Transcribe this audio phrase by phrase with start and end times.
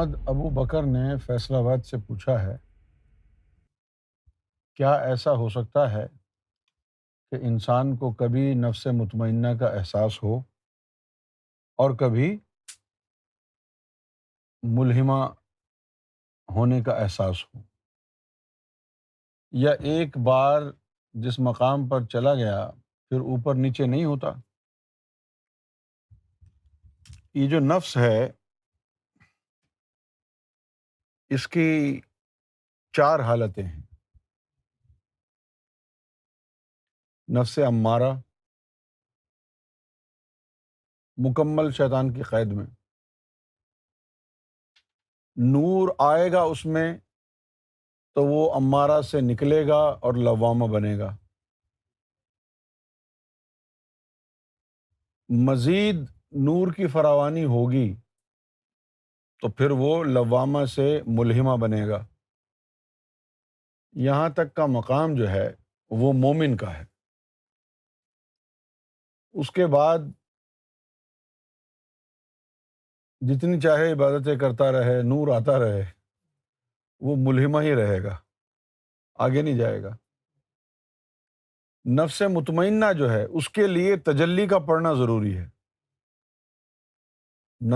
[0.00, 2.56] محمد ابو بکر نے فیصلہ آباد سے پوچھا ہے،
[4.74, 6.06] کیا ایسا ہو سکتا ہے
[7.30, 10.38] کہ انسان کو کبھی نفس مطمئنہ کا احساس ہو
[11.78, 12.38] اور کبھی
[14.62, 15.20] ملحمہ
[16.48, 17.60] ہونے کا احساس ہو؟
[19.52, 20.62] یا ایک بار
[21.14, 22.70] جس مقام پر چلا گیا
[23.08, 24.32] پھر اوپر نیچے نہیں ہوتا؟
[27.34, 28.30] یہ جو نفس ہے
[31.30, 32.00] اس کی
[32.92, 33.82] چار حالتیں ہیں۔
[37.40, 38.12] نفس عمارہ
[41.16, 42.66] مکمل شیطان کی قید میں۔
[45.36, 46.98] نور آئے گا اس میں
[48.14, 51.16] تو وہ امارہ سے نکلے گا اور لوامہ بنے گا۔
[55.28, 55.96] مزید
[56.32, 58.09] نور کی فراوانی ہوگی۔
[59.40, 62.06] تو پھر وہ لوامہ سے ملحمہ بنے گا۔
[63.92, 65.54] یہاں تک کا مقام جو ہے
[65.90, 66.84] وہ مومن کا ہے۔
[69.32, 69.98] اس کے بعد
[73.20, 75.90] جتنی چاہے عبادتیں کرتا رہے، نور آتا رہے،
[77.00, 78.18] وہ ملحمہ ہی رہے گا،
[79.14, 79.96] آگے نہیں جائے گا۔
[82.04, 85.48] نفس مطمئنہ جو ہے، اس کے لیے تجلی کا پڑھنا ضروری ہے۔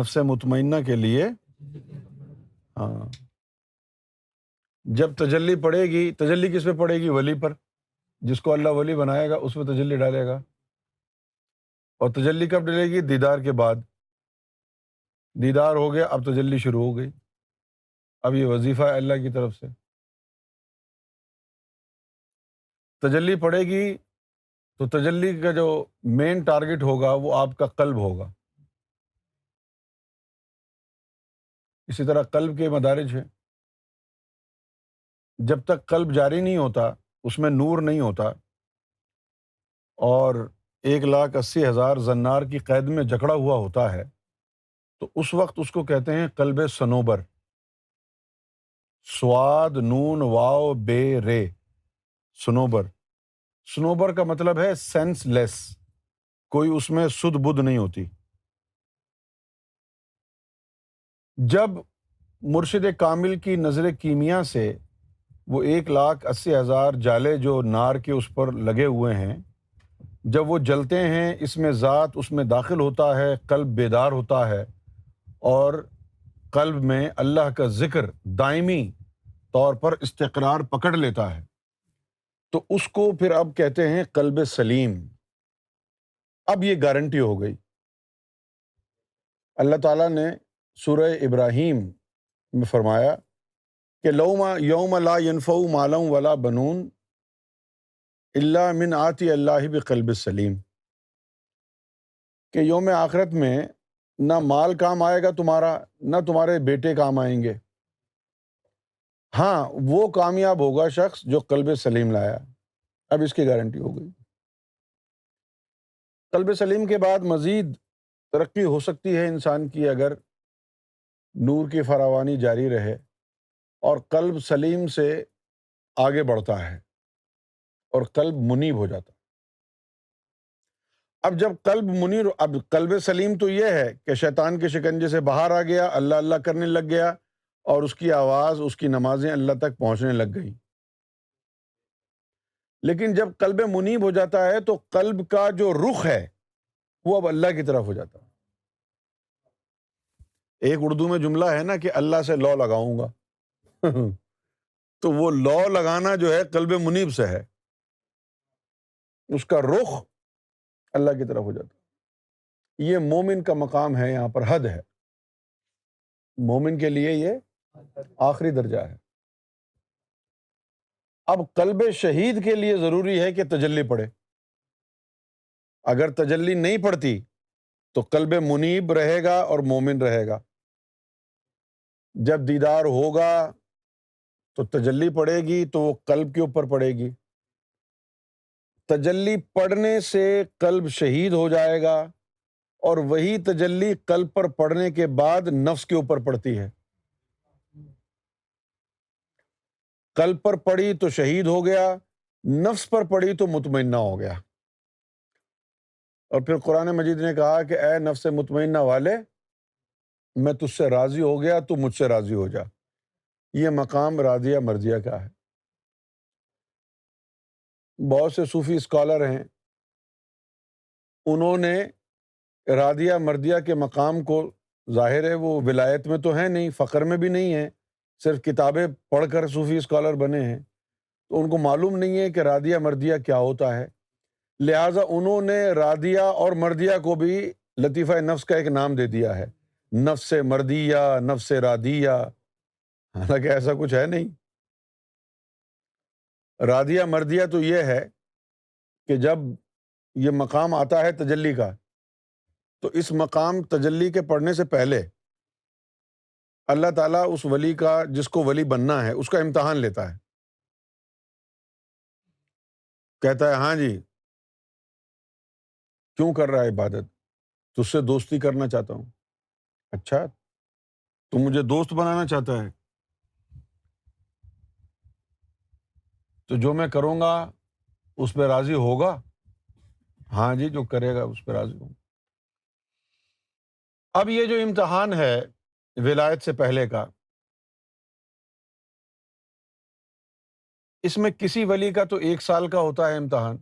[0.00, 1.24] نفس مطمئنہ کے لیے
[2.76, 3.08] ہاں۔
[4.84, 7.52] جب تجلی پڑے گی، تجلی کس پہ پڑے گی؟ ولی پر۔
[8.20, 10.36] جس کو اللہ ولی بنائے گا، اس پہ تجلی ڈالے گا۔
[11.98, 13.74] اور تجلی کب ڈلے گی؟ دیدار کے بعد۔
[15.34, 17.10] دیدار ہو گیا، اب تجلی شروع ہو گئی۔
[18.22, 19.66] اب یہ وظیفہ ہے اللہ کی طرف سے۔
[23.00, 23.96] تجلی پڑے گی
[24.78, 28.32] تو تجلی کا جو مین ٹارگیٹ ہوگا، وہ آپ کا قلب ہوگا۔
[31.86, 33.24] اسی طرح قلب کے مدارج ہیں۔
[35.38, 36.80] جب تک قلب جاری نہیں ہوتا،
[37.24, 38.24] اس میں نور نہیں ہوتا۔
[39.96, 40.50] اور
[40.82, 44.02] ایک لاکھ اسی ہزار زنار کی قید میں جکڑا ہوا ہوتا ہے،
[45.00, 47.20] تو اس وقت اس کو کہتے ہیں قلب سنوبر
[49.20, 51.46] سواد نون واؤ بے رے۔
[52.46, 52.82] سنوبر
[53.76, 55.78] سنوبر کا مطلب ہے سینس لیس
[56.50, 58.04] کوئی اس میں سدھ بدھ نہیں ہوتی۔
[61.36, 61.70] جب
[62.42, 64.76] مرشد کامل کی نظر کیمیا سے
[65.46, 69.36] وہ ایک لاکھ اسی ہزار جالے جو نار کے اس پر لگے ہوئے ہیں،
[70.24, 74.48] جب وہ جلتے ہیں، اس میں ذات اس میں داخل ہوتا ہے، قلب بیدار ہوتا
[74.48, 74.64] ہے
[75.38, 75.88] اور
[76.52, 78.92] قلب میں اللہ کا ذکر دائمی
[79.52, 81.44] طور پر استقرار پکڑ لیتا ہے۔
[82.52, 85.06] تو اس کو پھر اب کہتے ہیں قلب سلیم۔
[86.46, 87.54] اب یہ گارنٹی ہو گئی۔
[89.56, 90.43] اللہ تعالیٰ نے
[90.74, 91.76] سورہ ابراہیم
[92.52, 93.16] میں فرمایا
[94.02, 96.88] کہ لوما یوم لا ینفع مالم ولا بنون
[98.34, 100.54] اللہ من آتی اللہ بقلب سلیم
[102.52, 103.68] کہ یوم آخرت میں
[104.18, 107.54] نہ مال کام آئے گا تمہارا، نہ تمہارے بیٹے کام آئیں گے۔
[109.38, 112.38] ہاں وہ کامیاب ہوگا شخص جو قلب سلیم لایا۔
[113.10, 114.10] اب اس کی گارنٹی ہو گئی۔
[116.32, 117.66] قلب سلیم کے بعد مزید
[118.32, 120.14] ترقی ہو سکتی ہے انسان کی اگر
[121.34, 122.94] نور کی فراوانی جاری رہے
[123.82, 125.24] اور قلب سلیم سے
[125.96, 126.76] آگے بڑھتا ہے
[127.92, 129.12] اور قلب منیب ہو جاتا
[131.22, 135.20] اب جب قلب منیر اب قلب سلیم تو یہ ہے کہ شیطان کے شکنجے سے
[135.20, 137.08] باہر آ گیا، اللہ اللہ کرنے لگ گیا
[137.66, 140.54] اور اس کی آواز، اس کی نمازیں اللہ تک پہنچنے لگ گئی
[142.82, 146.26] لیکن جب قلب منیب ہو جاتا ہے تو قلب کا جو رخ ہے،
[147.04, 148.33] وہ اب اللہ کی طرف ہو جاتا ہے۔
[150.64, 153.06] ایک اردو میں جملہ ہے نا کہ اللہ سے لو لگاؤں گا۔
[155.00, 157.44] تو وہ لو لگانا جو ہے قلب منیب سے ہے۔
[159.28, 160.02] اس کا رخ
[160.92, 161.76] اللہ کی طرف ہو جاتا
[162.78, 164.80] یہ مومن کا مقام ہے، یہاں پر حد ہے۔
[166.36, 167.30] مومن کے لیے یہ
[168.16, 168.96] آخری درجہ ہے۔
[171.26, 174.04] اب قلب شہید کے لیے ضروری ہے کہ تجلی پڑے
[175.82, 177.22] اگر تجلی نہیں پڑتی
[177.92, 180.38] تو قلب منیب رہے گا اور مومن رہے گا۔
[182.14, 183.52] جب دیدار ہوگا
[184.54, 187.10] تو تجلی پڑے گی تو وہ قلب کے اوپر پڑے گی۔
[188.88, 192.00] تجلی پڑھنے سے قلب شہید ہو جائے گا
[192.78, 196.70] اور وہی تجلی قلب پر پڑھنے کے بعد نفس کے اوپر پڑتی ہے۔
[200.14, 201.96] قلب پر پڑی تو شہید ہو گیا،
[202.44, 204.32] نفس پر پڑی تو مطمئنہ ہو گیا۔
[206.30, 209.33] اور پھر قرآن مجید نے کہا کہ اے نفس مطمئنہ والے
[210.36, 212.60] میں تجھ سے راضی ہو گیا تو مجھ سے راضی ہو جا۔
[213.52, 215.28] یہ مقام رادیہ مردیا کا ہے۔
[218.10, 219.44] بہت سے صوفی اسکالر ہیں۔
[221.26, 221.84] انہوں نے
[222.76, 224.50] رادیہ مردیا کے مقام کو
[224.94, 227.70] ظاہر ہے، وہ ولایت میں تو ہے نہیں فخر میں بھی نہیں ہے
[228.24, 230.58] صرف کتابیں پڑھ کر صوفی اسکالر بنے ہیں۔
[231.28, 233.86] تو ان کو معلوم نہیں ہے کہ رادیہ مردیا کیا ہوتا ہے۔
[234.60, 237.52] لہٰذا انہوں نے رادیہ اور مردیا کو بھی
[237.82, 239.63] لطیفہ نفس کا ایک نام دے دیا ہے۔
[240.02, 242.10] نفس مردیا نفس رادیہ۔
[243.14, 244.28] حالانکہ ایسا کچھ ہے نہیں۔
[246.66, 248.08] رادیہ مردیا تو یہ ہے
[249.06, 249.38] کہ جب
[250.14, 251.70] یہ مقام آتا ہے تجلی کا،
[252.80, 255.02] تو اس مقام تجلی کے پڑھنے سے پہلے
[256.66, 260.18] اللہ تعالیٰ اس ولی کا، جس کو ولی بننا ہے، اس کا امتحان لیتا ہے۔
[263.20, 264.02] کہتا ہے ہاں جی
[266.16, 267.04] کیوں کر رہا ہے عبادت؟
[267.76, 269.23] تج سے دوستی کرنا چاہتا ہوں۔
[269.94, 270.18] اچھا
[271.32, 272.70] تو مجھے دوست بنانا چاہتا ہے۔
[276.48, 277.34] تو جو میں کروں گا،
[278.16, 279.10] اس پہ راضی ہوگا؟
[280.32, 281.92] ہاں جی جو کرے گا، اس پہ راضی ہوں۔
[284.14, 285.34] اب یہ جو امتحان ہے
[285.96, 287.04] ولایت سے پہلے کا،
[291.02, 293.56] اس میں کسی ولی کا تو ایک سال کا ہوتا ہے امتحان،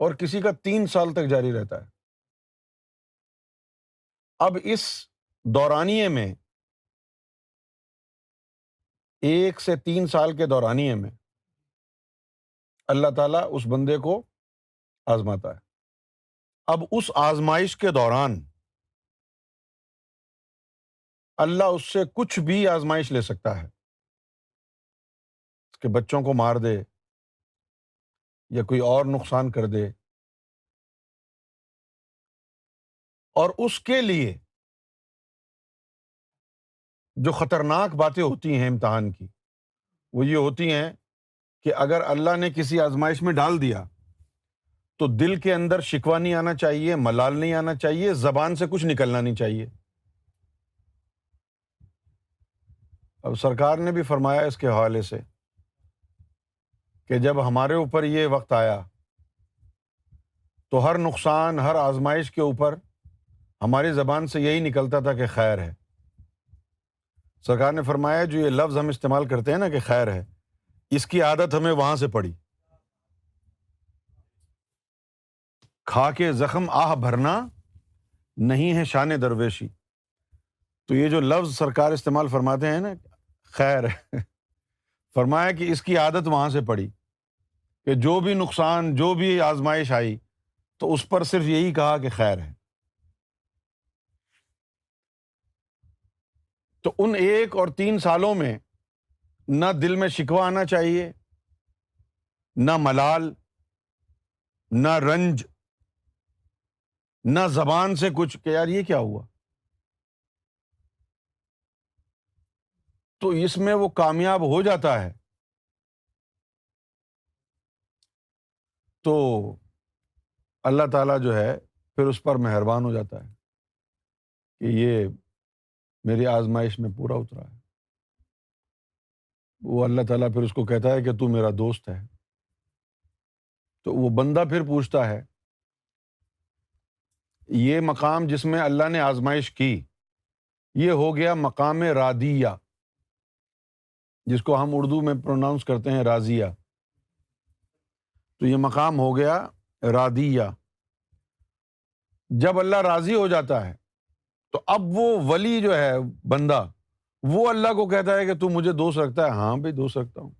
[0.00, 1.90] اور کسی کا تین سال تک جاری رہتا ہے۔
[4.38, 5.11] اب اس
[5.44, 6.34] دورانیے میں،
[9.20, 11.10] ایک سے تین سال کے دورانیے میں
[12.88, 14.22] اللہ تعالیٰ اس بندے کو
[15.06, 15.58] آزماتا ہے۔
[16.66, 18.30] اب اس آزمائش کے دوران
[21.36, 23.68] اللہ اس سے کچھ بھی آزمائش لے سکتا ہے۔
[25.80, 26.80] کہ بچوں کو مار دے
[28.50, 29.88] یا کوئی اور نقصان کر دے۔
[33.34, 34.41] اور اس کے لیے
[37.16, 39.26] جو خطرناک باتیں ہوتی ہیں امتحان کی،
[40.12, 40.92] وہ یہ ہوتی ہیں
[41.62, 43.84] کہ اگر اللہ نے کسی آزمائش میں ڈال دیا
[44.98, 48.86] تو دل کے اندر شکوا نہیں آنا چاہیے، ملال نہیں آنا چاہیے، زبان سے کچھ
[48.86, 49.66] نکلنا نہیں چاہیے۔
[53.22, 55.18] اب سرکار نے بھی فرمایا اس کے حوالے سے
[57.08, 58.80] کہ جب ہمارے اوپر یہ وقت آیا
[60.70, 62.74] تو ہر نقصان، ہر آزمائش کے اوپر
[63.62, 65.81] ہماری زبان سے یہی نکلتا تھا کہ خیر ہے۔
[67.46, 70.24] سرکار نے فرمایا، جو یہ لفظ ہم استعمال کرتے ہیں نا کہ خیر ہے،
[70.90, 72.32] اس کی عادت ہمیں وہاں سے پڑی۔
[75.86, 77.46] کھا کے زخم آہ بھرنا
[78.36, 79.68] نہیں ہے شان درویشی۔
[80.86, 82.88] تو یہ جو لفظ سرکار استعمال فرماتے ہیں نا،
[83.44, 84.16] خیر ہے۔
[85.14, 86.90] فرمایا کہ اس کی عادت وہاں سے پڑی
[87.84, 90.18] کہ جو بھی نقصان، جو بھی آزمائش آئی،
[90.76, 92.61] تو اس پر صرف یہی کہا کہ خیر ہے۔
[96.82, 98.58] تو ان ایک اور تین سالوں میں
[99.48, 101.12] نہ دل میں شکوا آنا چاہیے،
[102.56, 103.22] نہ ملال،
[104.70, 105.46] نہ رنج،
[107.24, 109.26] نہ زبان سے کچھ کہ یار یہ کیا ہوا؟
[113.18, 115.12] تو اس میں وہ کامیاب ہو جاتا ہے۔
[119.04, 119.14] تو
[120.62, 121.58] اللہ تعالیٰ جو ہے
[121.94, 123.34] پھر اس پر مہربان ہو جاتا ہے
[124.58, 125.08] کہ یہ
[126.04, 127.58] میری آزمائش میں پورا اترا ہے۔
[129.60, 132.06] وہ اللہ تعالیٰ پھر اس کو کہتا ہے کہ تو میرا دوست ہے۔
[133.84, 135.24] تو وہ بندہ پھر پوچھتا ہے،
[137.48, 139.84] یہ مقام جس میں اللہ نے آزمائش کی،
[140.74, 142.46] یہ ہو گیا مقام رادیہ،
[144.26, 146.44] جس کو ہم اردو میں پروناؤنس کرتے ہیں راضیہ
[148.38, 149.48] تو یہ مقام ہو گیا
[149.92, 150.42] رادیہ۔
[152.30, 153.81] جب اللہ راضی ہو جاتا ہے
[154.52, 155.92] تو اب وہ ولی جو ہے،
[156.28, 156.70] بندہ،
[157.22, 160.20] وہ اللہ کو کہتا ہے کہ تو مجھے دوست رکھتا ہے۔ ہاں بھائی، دوست رکھتا
[160.20, 160.30] ہوں۔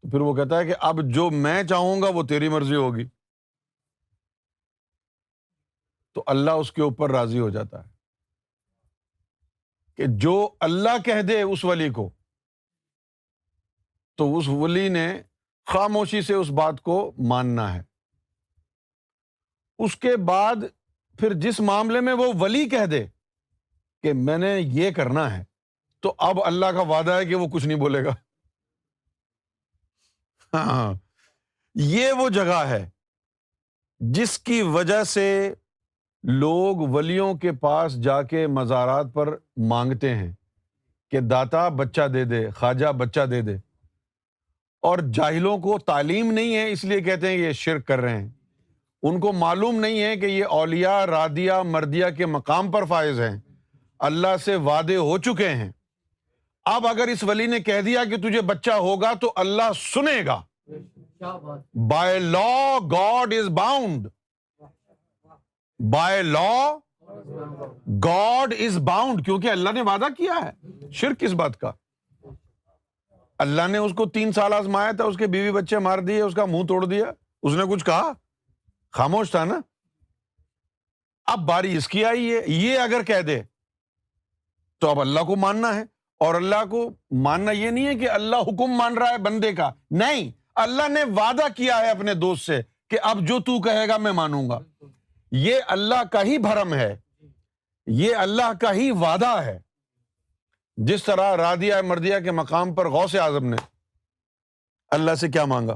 [0.00, 3.04] تو پھر وہ کہتا ہے کہ اب جو میں چاہوں گا، وہ تیری مرضی ہوگی۔
[6.12, 7.88] تو اللہ اس کے اوپر راضی ہو جاتا ہے
[9.94, 12.10] کہ جو اللہ کہہ دے اس ولی کو،
[14.14, 15.22] تو اس ولی نے
[15.66, 17.82] خاموشی سے اس بات کو ماننا ہے۔
[19.78, 20.56] اس کے بعد
[21.20, 23.06] پھر جس معاملے میں وہ ولی کہہ دے
[24.02, 25.44] کہ میں نے یہ کرنا ہے،
[26.00, 28.14] تو اب اللہ کا وعدہ ہے کہ وہ کچھ نہیں بولے گا۔
[30.54, 30.94] ہاں
[31.74, 32.90] یہ وہ جگہ ہے
[34.00, 35.54] جس کی وجہ سے
[36.22, 40.32] لوگ ولیوں کے پاس جا کے مزارات پر مانگتے ہیں
[41.10, 43.56] کہ داتا بچہ دے دے، خواجہ بچہ دے دے۔
[44.80, 48.28] اور جاہلوں کو تعلیم نہیں ہے، اس لیے کہتے ہیں یہ شرک کر رہے ہیں۔
[49.02, 53.40] ان کو معلوم نہیں ہے کہ یہ اولیا رادیا مردیا کے مقام پر فائز ہیں۔
[53.98, 55.72] اللہ سے وعدے ہو چکے ہیں۔
[56.64, 60.42] اب اگر اس ولی نے کہہ دیا کہ تجھے بچہ ہوگا تو اللہ سنے گا۔
[61.74, 64.08] By law God is bound
[65.78, 66.76] by law
[68.04, 71.72] God is bound کیونکہ اللہ نے وعدہ کیا ہے۔ شرک کس بات کا۔
[73.38, 76.34] اللہ نے اس کو تین سال آزمایا تھا، اس کے بیوی بچے مار دیے، اس
[76.34, 77.04] کا منہ توڑ دیا۔
[77.42, 78.12] اس نے کچھ کہا؟
[78.92, 79.60] خاموش تھا نا؟
[81.26, 83.42] اب باری اس کی آئی ہے، یہ اگر کہہ دے،
[84.78, 85.82] تو اب اللہ کو ماننا ہے۔
[86.18, 89.72] اور اللہ کو ماننا یہ نہیں ہے کہ اللہ حکم مان رہا ہے بندے کا۔
[89.90, 93.96] نہیں، اللہ نے وعدہ کیا ہے اپنے دوست سے کہ اب جو تو کہے گا
[93.96, 94.58] میں مانوں گا۔
[95.32, 96.98] یہ اللہ کا ہی بھرم ہے۔
[97.86, 99.60] یہ اللہ کا ہی وعدہ ہے۔
[100.76, 103.56] جس طرح رادیا مردیا کے مقام پر غوث اعظم نے
[104.88, 105.74] اللہ سے کیا مانگا؟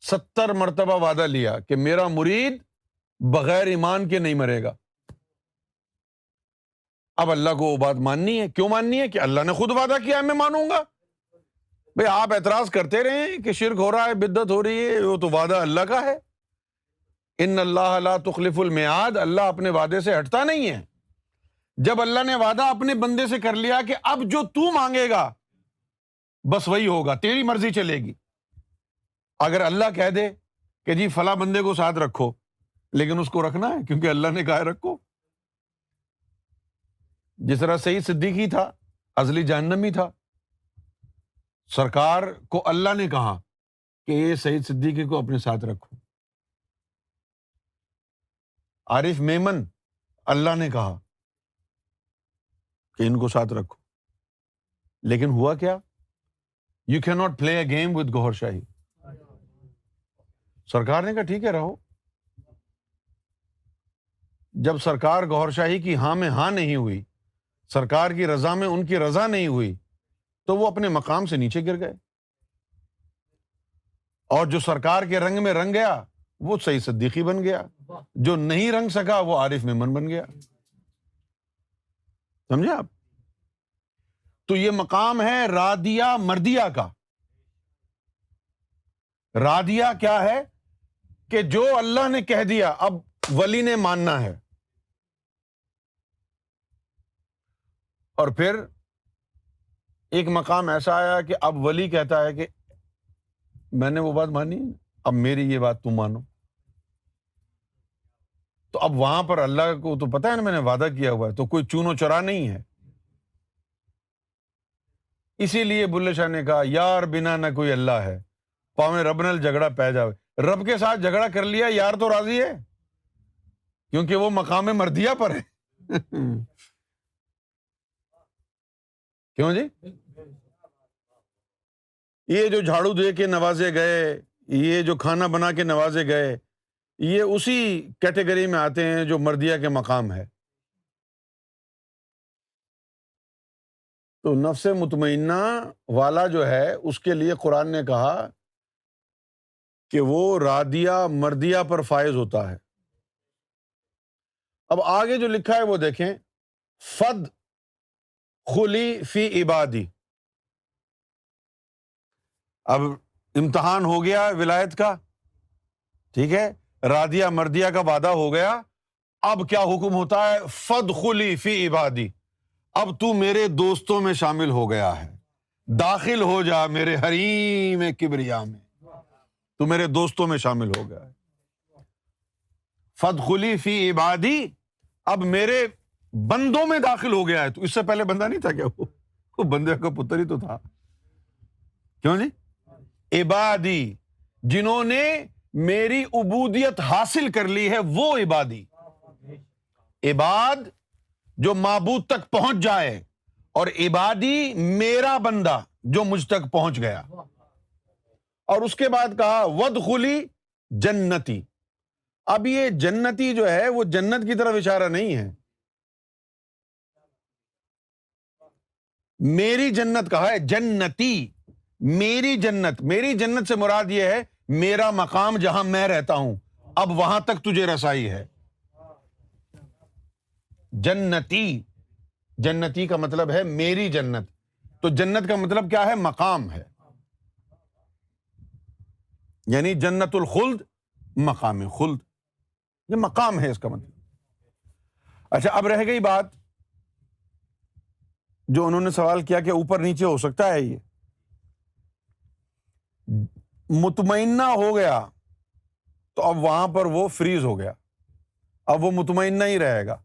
[0.00, 2.62] ستر مرتبہ وعدہ لیا کہ میرا مرید
[3.20, 4.76] بغیر ایمان کے نہیں مرے گا۔
[7.16, 9.96] اب اللہ کو وہ بات ماننی ہے۔ کیوں ماننی ہے؟ کہ اللہ نے خود وعدہ
[10.04, 10.82] کیا میں مانوں گا۔
[11.96, 15.16] بھائی آپ اعتراض کرتے رہے کہ شرک ہو رہا ہے بدت ہو رہی ہے، وہ
[15.16, 16.18] تو وعدہ اللہ کا ہے۔
[17.38, 20.84] ان اللہ تخلف المیاد اللہ اپنے وعدے سے ہٹتا نہیں ہے۔
[21.76, 25.34] جب اللہ نے وعدہ اپنے بندے سے کر لیا کہ اب جو تو مانگے گا،
[26.52, 28.14] بس وہی ہوگا، تیری مرضی چلے گی۔
[29.38, 30.30] اگر اللہ کہہ دے
[30.86, 32.32] کہ جی فلاں بندے کو ساتھ رکھو،
[32.92, 34.96] لیکن اس کو رکھنا ہے کیونکہ اللہ نے کہا رکھو۔
[37.38, 38.72] جس طرح صحیح صدیقی تھا
[39.16, 40.10] ازلی جہنمی تھا۔
[41.68, 43.40] سرکار کو اللہ نے کہا
[44.06, 45.96] کہ یہ سعید صدیقی کو اپنے ساتھ رکھو۔
[48.86, 49.64] عارف میمن
[50.26, 50.98] اللہ نے کہا
[52.94, 53.76] کہ ان کو ساتھ رکھو۔
[55.02, 55.76] لیکن ہوا کیا؟
[56.88, 58.60] You can not play a game with Gohar Shahi
[60.72, 61.76] سرکار نے کہا ٹھیک ہے، رہو۔
[64.52, 67.04] جب سرکار گور شاہی کی ہاں میں ہاں نہیں ہوئی،
[67.68, 69.74] سرکار کی رضا میں ان کی رضا نہیں ہوئی،
[70.46, 71.92] تو وہ اپنے مقام سے نیچے گر گئے۔
[74.26, 76.04] اور جو سرکار کے رنگ میں رنگ گیا،
[76.40, 77.62] وہ صحیح صدیقی بن گیا۔
[78.14, 80.22] جو نہیں رنگ سکا، وہ عارف میں من بن گیا۔
[82.48, 82.86] سمجھے آپ؟
[84.46, 86.88] تو یہ مقام ہے رادیا مردیا کا۔
[89.34, 90.57] رادیا کیا ہے؟
[91.30, 92.92] کہ جو اللہ نے کہہ دیا، اب
[93.34, 94.38] ولی نے ماننا ہے۔
[98.14, 98.56] اور پھر
[100.10, 102.46] ایک مقام ایسا آیا کہ اب ولی کہتا ہے کہ
[103.72, 104.72] میں نے وہ بات مانی،
[105.04, 106.20] اب میری یہ بات تم مانو۔
[108.70, 111.28] تو اب وہاں پر اللہ کو تو پتا ہے نا، میں نے وعدہ کیا ہوا
[111.28, 112.62] ہے، تو کوئی چون و چرا نہیں ہے۔
[115.38, 118.22] اسی لیے بلے شاہ نے کہا، یار بنا نہ کوئی اللہ ہے
[118.76, 122.42] پاؤں رب نل جھگڑا پہ جاوے۔ رب کے ساتھ جھگڑا کر لیا، یار تو راضی
[122.42, 122.52] ہے،
[123.90, 125.40] کیونکہ وہ مقام مردیا پر ہے۔
[129.34, 129.88] کیوں جی؟
[132.26, 136.36] یہ جو جھاڑو دے کے نوازے گئے، یہ جو کھانا بنا کے نوازے گئے،
[136.98, 140.26] یہ اسی کیٹیگری میں آتے ہیں جو مردیا کے مقام ہے۔
[144.22, 145.42] تو نفس مطمئنہ
[145.88, 148.28] والا جو ہے، اس کے لیے قرآن نے کہا
[149.88, 152.56] کہ وہ رادیا مردیا پر فائز ہوتا ہے۔
[154.68, 156.14] اب آگے جو لکھا ہے وہ دیکھیں۔
[156.82, 157.26] فد
[158.54, 159.86] خلی فی عبادی۔
[162.64, 162.80] اب
[163.34, 164.96] امتحان ہو گیا ولایت کا۔
[166.14, 166.52] ٹھیک ہے۔
[166.82, 168.62] رادیا مردیا کا وعدہ ہو گیا۔
[169.22, 172.08] اب کیا حکم ہوتا ہے؟ فد خلی فی عبادی۔
[172.74, 175.16] اب تو میرے دوستوں میں شامل ہو گیا ہے۔
[175.66, 178.67] داخل ہو جا میرے حریم کبریا میں۔
[179.58, 181.10] تو میرے دوستوں میں شامل ہو گیا ہے۔
[183.00, 184.46] فد خلی فی عبادی
[185.06, 185.66] اب میرے
[186.12, 188.64] بندوں میں داخل ہو گیا ہے۔ تو اس سے پہلے بندہ نہیں تھا کیا؟
[189.38, 190.58] وہ بندے کا پتر ہی تو تھا۔
[192.02, 192.24] کیوں جی؟
[193.20, 193.94] عبادی
[194.42, 195.24] جنہوں نے
[195.54, 198.64] میری عبودیت حاصل کر لی ہے، وہ عبادی
[200.02, 200.56] عباد
[201.36, 203.02] جو معبود تک پہنچ جائے
[203.52, 207.02] اور عبادی میرا بندہ جو مجھ تک پہنچ گیا۔
[208.48, 210.24] اور اس کے بعد کہا ود خلی
[210.70, 211.42] جنتی
[212.26, 215.30] اب یہ جنتی جو ہے، وہ جنت کی طرف اشارہ نہیں ہے۔
[219.18, 221.28] میری جنت کہا ہے، جنتی۔
[221.80, 226.36] میری جنت میری جنت سے مراد یہ ہے، میرا مقام جہاں میں رہتا ہوں،
[226.76, 228.26] اب وہاں تک تجھے رسائی ہے۔
[230.72, 231.62] جنتی۔
[232.38, 234.30] جنتی کا مطلب ہے میری جنت۔
[234.82, 236.77] تو جنت کا مطلب کیا ہے؟ مقام ہے۔
[239.48, 240.62] یعنی جنت الخلد،
[241.16, 241.98] مقام خلد.
[242.88, 243.90] یہ مقام ہے اس کا مطلب.
[245.30, 246.24] اچھا اب رہ گئی بات
[248.48, 250.78] جو انہوں نے سوال کیا کہ اوپر نیچے ہو سکتا ہے یہ.
[253.70, 255.06] مطمئنہ ہو گیا
[256.14, 257.72] تو اب وہاں پر وہ فریز ہو گیا.
[258.66, 259.96] اب وہ مطمئنہ ہی رہے گا.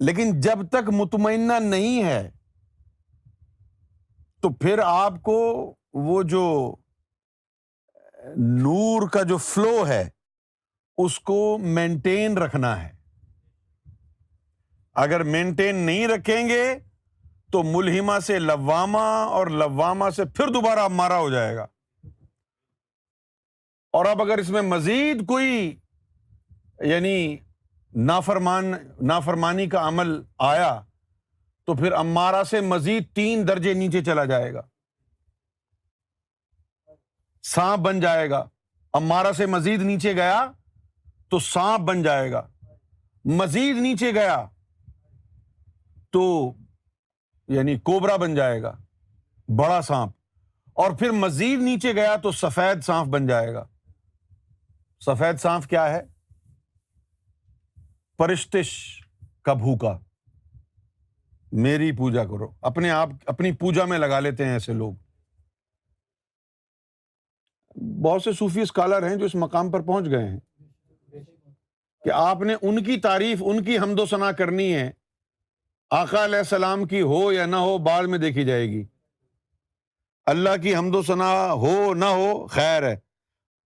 [0.00, 2.30] لیکن جب تک مطمئنہ نہیں ہے
[4.40, 6.74] تو پھر آپ کو وہ جو
[8.36, 10.08] نور کا جو فلو ہے،
[10.96, 12.96] اس کو مینٹین رکھنا ہے۔
[14.94, 16.78] اگر مینٹین نہیں رکھیں گے،
[17.52, 21.66] تو ملحمہ سے لواما اور لواما سے پھر دوبارہ مارا ہو جائے گا۔
[23.92, 25.78] اور اب اگر اس میں مزید کوئی
[26.80, 27.36] یعنی
[27.94, 30.80] نافرمان، نافرمانی کا عمل آیا،
[31.64, 34.62] تو پھر امارا سے مزید تین درجے نیچے چلا جائے گا۔
[37.54, 38.48] سانپ بن جائے گا۔
[38.92, 40.52] امارا سے مزید نیچے گیا
[41.28, 42.48] تو سانپ بن جائے گا۔
[43.24, 44.46] مزید نیچے گیا
[46.10, 46.52] تو
[47.48, 48.76] یعنی کوبرا بن جائے گا۔
[49.48, 50.12] بڑا سانپ۔
[50.72, 53.64] اور پھر مزید نیچے گیا تو سفید سانپ بن جائے گا۔
[55.00, 56.02] سفید سانپ کیا ہے؟
[58.18, 59.00] پرستش
[59.42, 59.98] کا بھوکا۔
[61.52, 64.94] میری پوجا کرو۔ اپنے آپ، اپنی پوجا میں لگا لیتے ہیں ایسے لوگ۔
[67.76, 70.40] بہت سے صوفی اسکالر ہیں جو اس مقام پر پہنچ گئے ہیں
[72.04, 74.90] کہ آپ نے ان کی تعریف، ان کی حمد و ثنا کرنی ہے۔
[75.90, 78.84] آقا علیہ السلام کی ہو یا نہ ہو بعد میں دیکھی جائے گی۔
[80.26, 82.96] اللہ کی حمد و ثنا ہو نہ ہو، خیر ہے۔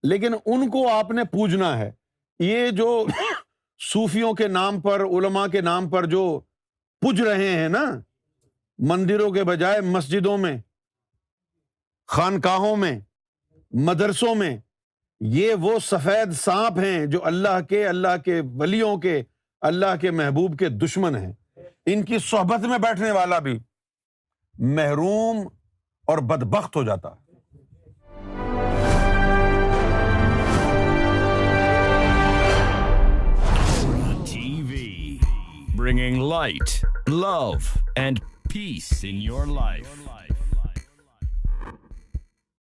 [0.02, 1.92] لیکن ان کو آپ نے پوجنا ہے۔
[2.38, 3.06] یہ جو
[3.92, 6.40] صوفیوں کے نام پر، علماء کے نام پر جو
[7.00, 7.84] پج رہے ہیں نا،
[8.78, 10.58] مندروں کے بجائے مسجدوں میں،
[12.06, 13.00] خانقاہوں میں
[13.70, 14.56] مدرسوں میں،
[15.20, 19.22] یہ وہ سفید سانپ ہیں جو اللہ کے اللہ کے ولیوں کے،
[19.60, 21.32] اللہ کے محبوب کے دشمن ہیں۔
[21.86, 23.58] ان کی صحبت میں بیٹھنے والا بھی
[24.58, 25.48] محروم
[26.06, 27.08] اور بدبخت ہو جاتا۔
[35.76, 37.52] Bringing light love
[37.96, 38.18] and
[38.52, 39.86] peace in your life